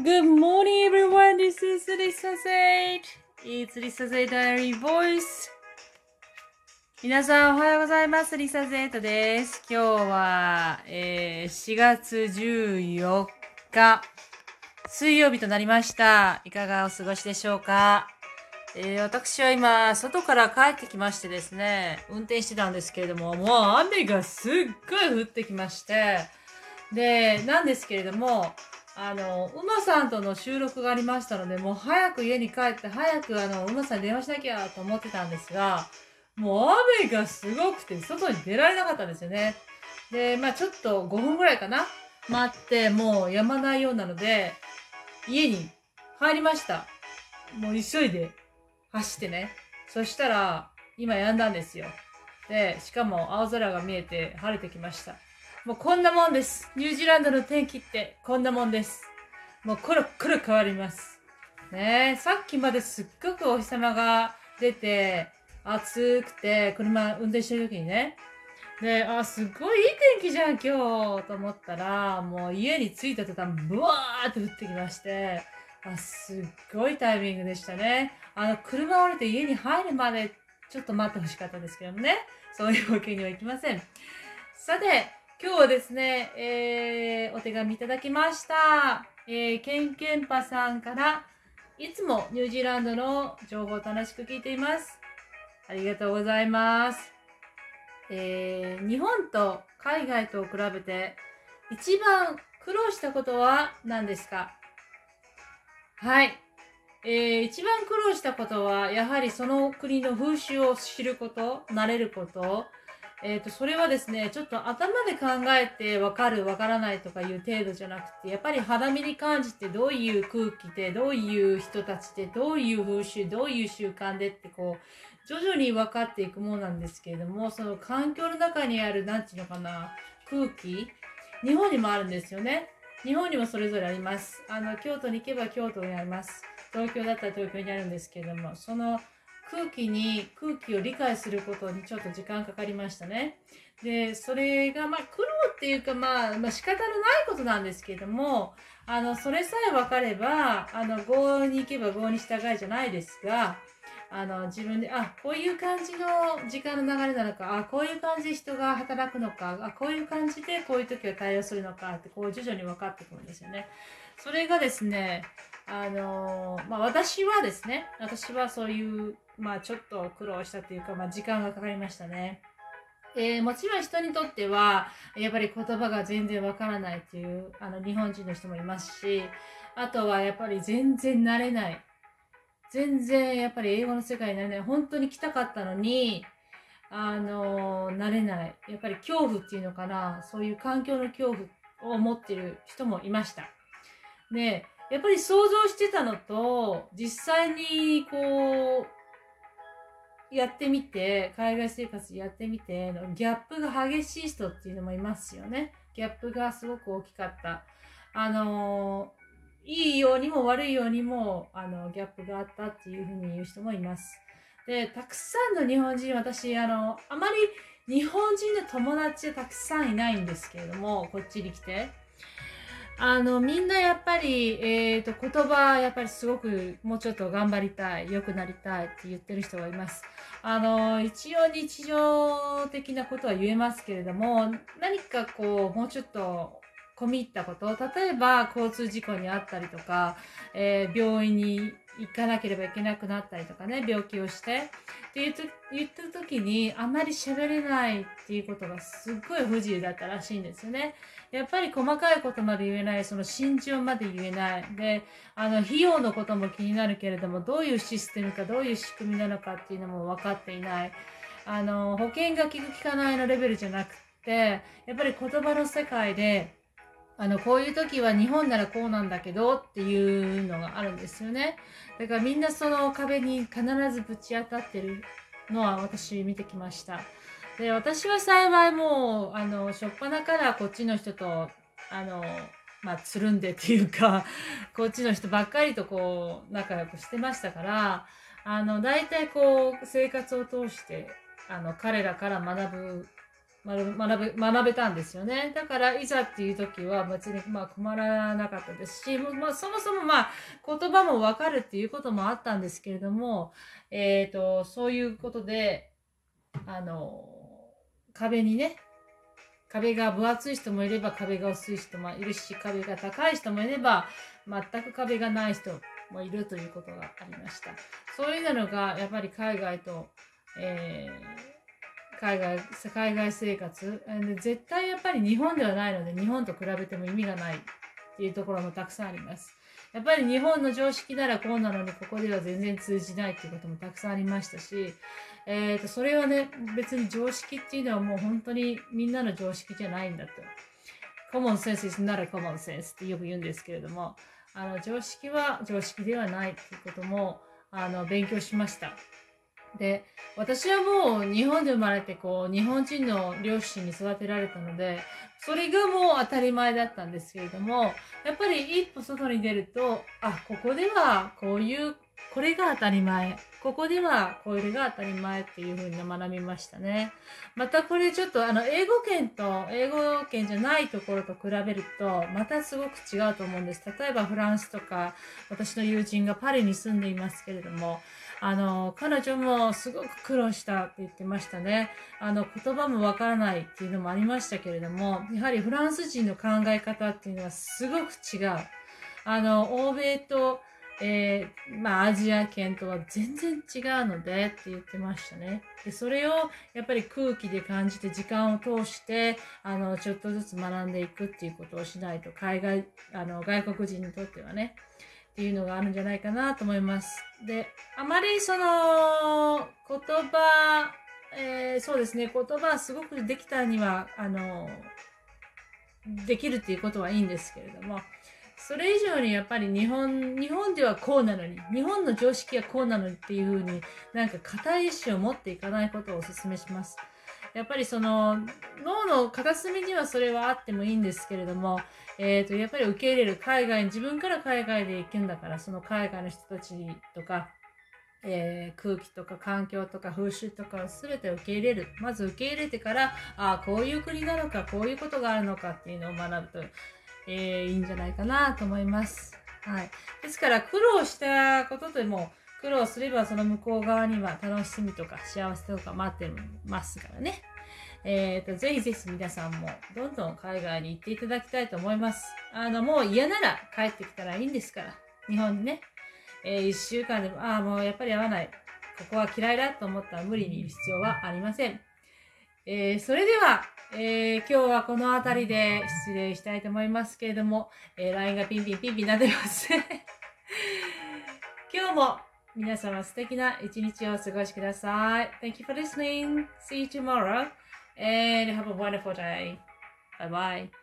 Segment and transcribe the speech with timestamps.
[0.00, 1.36] Good morning, everyone.
[1.36, 3.02] This is Lisa Zaid.
[3.44, 5.50] It's Lisa Zaid Diary Voice.
[7.02, 8.34] 皆さんおはようございます。
[8.38, 9.62] リサゼータです。
[9.68, 13.26] 今日は、えー4月14
[13.70, 14.02] 日、
[14.86, 16.40] 水曜日となりました。
[16.46, 18.08] いかがお過ごしでしょうか、
[18.74, 24.52] えー私は今、外から帰ってきましてですね、運転してたんですけれども、もう雨がすっ
[24.88, 26.20] ごい降ってきまして、
[26.94, 28.54] で、なんですけれども、
[28.94, 35.86] あの、馬さんとの収録がありましたので、もう早く家に帰って、早くあの、馬さんに電話しなきゃと思ってたんですが、
[36.36, 39.54] もう雨がすごくて、外に出られなかったんですよね。
[40.10, 41.86] で、まあちょっと5分ぐらいかな
[42.28, 44.52] 待って、もう止まないようなので、
[45.26, 45.70] 家に
[46.18, 46.86] 入りました。
[47.58, 48.30] もう急いで
[48.92, 49.52] 走ってね。
[49.88, 51.86] そしたら、今止んだんですよ。
[52.48, 55.16] で、しかも青空が見えて晴れてきました。
[55.64, 56.68] もうこんなもんです。
[56.74, 59.02] ニュージーランドの天気ってこんなもんです。
[59.62, 61.20] もうコロコロ変わります。
[61.70, 65.28] ねえ、さっきまですっごくお日様が出て、
[65.62, 68.16] 暑くて、車運転してる時にね。
[68.80, 69.88] で、あ、すごいいい
[70.20, 75.44] 天気じゃん、今日と思ったら、もう家に着いた途端、ブワーって降ってきまして、
[75.84, 78.10] あ、すっごいタイミングでしたね。
[78.34, 80.32] あの、車降りて家に入るまで、
[80.70, 82.16] ちょっと待ってほしかったですけどもね。
[82.52, 83.80] そういうわけにはいきません。
[84.56, 89.04] さて、今日はですね、えー、お手紙いただきました。
[89.26, 91.26] えー、ケンケンパさんから、
[91.78, 95.00] いつもニュージーランドの情報を楽しく聞いています。
[95.68, 97.12] ありがとうございます。
[98.08, 101.16] えー、日本と海外と比べて、
[101.72, 104.52] 一番苦労したことは何ですか？
[105.96, 106.38] はい。
[107.04, 112.66] えー、一番苦労したことは、やはりその国の風習を知ること、慣れること、
[113.24, 129.92] えっ、と、それはですね、ちょっと頭で考えて分かる、分からないとかいう程度じゃなくて、やっぱり肌身に感じてどういう空気で、どういう人たちで、どういう風習、どういう習慣でってこう、徐々に分かっていくものなんですけれども、その環境の中にある、なんていうのかな、
[130.28, 130.88] 空気、
[131.44, 132.70] 日本にもあるんですよね。
[133.04, 134.42] 日本にもそれぞれあります。
[134.48, 136.42] あの、京都に行けば京都にあります。
[136.72, 139.00] 東京だったら東京にあるんですけれども、その
[139.50, 143.38] 空気に、空気を理解することにちょっと時間かかりましたね。
[143.82, 148.54] で、それが、まあ、苦労っていうか、まあ、まあ、仕方のないことなんですけども、
[148.86, 153.58] あの、それさえ分かれば、あの、合に行けば合に従いじゃないですが、
[154.10, 156.08] あの、自分で、あ、こういう感じの
[156.48, 163.66] 時間の流れなのか、あ、こういう感じで人が働くのか、あ、こういう感じでこういう時は対応するのかって、こう徐々に分かってくるんですよね。
[164.18, 165.22] それがですね、
[165.66, 172.42] あのまあ私はですね、私はそういう、まあちょっと苦労したというか、まあ時間がかかりましたね。
[173.16, 179.22] えーもちろん人にとっては、やっぱり言葉が全然わからないっていう、あの日本人の人もいますし、
[179.74, 181.84] あとはやっぱり全然慣れない。
[182.70, 184.60] 全然やっぱり英語の世界になれない。
[184.62, 186.24] 本当に来たかったのに、
[186.90, 188.54] あの慣れない。
[188.68, 191.34] やっぱり恐怖っていうのかな、そういう環境の恐
[191.82, 193.44] 怖を持ってる人もいました。
[194.32, 198.86] で、やっぱり想像してたのと、実際にこ
[200.30, 205.72] う、やってみて、海外生活やってみて、のギャップが激しい人っていうのもいますよね。
[205.94, 207.62] ギャップがすごく大きかった。
[208.12, 209.14] あの
[209.64, 214.20] いいようにも悪いようにも、あの、ギャップがあったっていうふうに言う人もいます。
[214.66, 217.28] で、たくさんの日本人、私、あの、あま
[217.88, 222.02] り日本人の友達はたくさんいないんですけれども、こっちに来て。
[223.04, 230.04] あの、みんなやっぱり、えっ、と、言葉、やっぱりすごくもうちょっと頑張りたい、良くなりたいって言ってる人がいます。
[230.40, 236.60] あの、一応日常的なことは言えますけれども、何かこう、もうちょっと
[236.96, 240.16] 込み入ったこと、例えば交通事故にあったりとか、
[240.54, 244.60] えー病院に行かなければいけなくなったりとかね、病気をして、っ
[245.12, 245.42] て言うと
[245.72, 250.94] 言った時に、あまり喋れないっていうことがすっごい不自由だったらしいんですよね。
[251.30, 254.64] やっぱり細かいことまで言えない、その心情まで言えない。
[254.76, 255.02] で、
[255.34, 260.92] あの、費用のことも気になるけれども、どういうシステムか、どういう仕組みなのかっていうのも分かっていない。
[261.44, 263.94] あの、保険が効く効かないのレベルじゃなく
[264.24, 266.61] て、やっぱり言葉の世界で、
[267.22, 271.56] あの、こういう時は日本ならこうなんだけどっていうのがあるんですよね。
[271.96, 275.04] だからみんなその壁に必ずぶち当たってる
[275.48, 277.00] のは私見てきました。
[277.60, 281.48] で、私は幸いもう、あの、初っ端からこっちの人と、
[281.92, 282.24] あの、
[282.82, 284.24] まあ、つるんでっていうか、
[284.74, 288.06] こっちの人ばっかりとこう、仲良くしてましたから、
[288.42, 291.08] あの、大体こう、生活を通して、
[291.48, 293.08] あの、彼らから学ぶ
[293.64, 295.52] 学べ学べたんですよね。
[295.54, 300.30] だからいざっていう時は別にまあ困らなかったですし、まあ、そもそもまあ
[300.66, 303.52] 言葉もわかるっていうこともあったんですけれども、
[303.90, 305.90] え、ー、と、そういうことで、
[306.66, 307.28] あの、
[308.12, 308.76] 壁にね、
[309.68, 314.06] 壁が分厚い人もいれば壁が薄い人もいるし、壁が高い人もいれば、
[314.48, 315.70] 全く壁がない人
[316.10, 317.70] もいるということがありました。
[318.16, 320.08] そういうのがやっぱり海外と、
[320.58, 321.51] えー
[322.22, 322.56] 海外、
[322.94, 324.02] 海外生活。
[324.40, 327.58] 絶対やっぱり日本ではないので、日本と比べても意味がないっ
[328.16, 329.52] ていうところもたくさんあります。
[329.92, 334.94] やっぱり日本の常識ならこうなのに、ここでは全然通じないっていうこともたくさんありましたし、
[335.46, 340.30] えっ、ー、と、それはね、別に常識っていうのはもう本当にみんなの常識じゃないんだと。
[341.32, 344.14] コモンセンス is not a common sense ってよく言うんですけれども、
[344.54, 347.40] あの、常識は常識ではないっていうことも、
[347.72, 348.92] あの、勉強しました。
[349.78, 350.04] で、
[350.36, 355.00] 私はもう日本で生まれてこう、日本人の両親に育てられたので、
[355.40, 357.92] それがもう当たり前だったんですけれども、
[358.24, 361.96] やっぱり一歩外に出ると、あ、ここではこういう、
[362.34, 363.38] これが当たり前。
[363.62, 367.12] ここではこれが当たり前っていう風に学びましたね。
[367.54, 373.82] またこれちょっとあの、英語圏と英語圏じゃないところと比べると、またすごく違うと思うんです。
[373.98, 375.14] 例えばフランスとか、
[375.50, 378.00] 私の友人がパリに住んでいますけれども、
[378.40, 381.90] あの、彼女もすごく苦労したって言ってましたね。
[382.18, 388.58] あの、言葉もわからないっていうのもありましたけれども、やはりフランス人の考え方っていうのはすごく違う。
[389.24, 390.60] あの、欧米と、
[391.04, 395.62] えー、まあ、アジア圏とは全然違うのでって言ってましたね。
[395.84, 396.32] で、それを
[396.74, 404.76] やっぱり空気で感じて時間を通して、あの、ちょっとずつ学んでいくっていうことをしないと、海外、あの、外国人にとってはね。
[405.32, 407.24] っていうのがあるんじゃないかなと思います。
[407.46, 407.66] で、
[407.96, 409.98] あまりその言
[410.30, 410.92] 葉、
[411.34, 414.70] えー、そうですね、言葉すごくできたには、あの、
[416.26, 418.00] できるっていうことはいいんですけれども、
[418.66, 423.80] それ以上にやっぱり日本、日本ではこうなのに、日本の常識はこうなのにっていうふうに
[424.12, 426.96] なんか固い意志を持っていかないことをお勧めします。
[427.54, 428.38] やっぱりその
[428.82, 431.80] 脳の片隅にはそれはあってもいいんですけれども、
[432.18, 436.74] え、ー、と、やっぱり受け入れる海外に、自分から海外で行くんだから、その海外の人たち
[437.14, 437.48] とか、
[438.22, 441.88] えー、空気とか環境とか風習とかを全て受け入れる。
[442.00, 446.64] まず受け入れてから、ああ、こういう国なのか、こういうことがあるのかっていうのを学ぶと、
[447.26, 449.32] えー、いいんじゃないかなと思います。
[449.62, 449.90] はい。
[450.22, 456.30] ですから、苦労したことでも、苦労すればその向こう側には楽しみとか幸せとか待って
[456.64, 457.42] ますからね。
[458.04, 462.24] えっ、ー、と、ぜひぜひ皆さんもどんどん海外に行っていただきたいと思います。
[462.52, 464.94] あの、もう嫌なら帰ってきたらいいんですから。
[465.28, 465.80] 日本にね。
[466.44, 468.50] えー、一週間でも、ああ、もうやっぱり合わない。
[468.98, 471.80] ここは嫌いだと思ったら無理にいる必要はありません。
[472.66, 473.62] えー、それでは、
[473.94, 477.68] えー、今日はこの辺りで失礼したいと思いますけれども、
[477.98, 479.68] えー、LINE がピンピンピンピンなってます。
[481.72, 482.18] 今日も
[482.56, 485.30] 皆様素敵な一日をお過ごしください。
[485.42, 486.46] Thank you for listening.
[486.70, 487.50] See you tomorrow
[487.98, 489.58] and have a wonderful day.
[490.18, 490.81] Bye bye.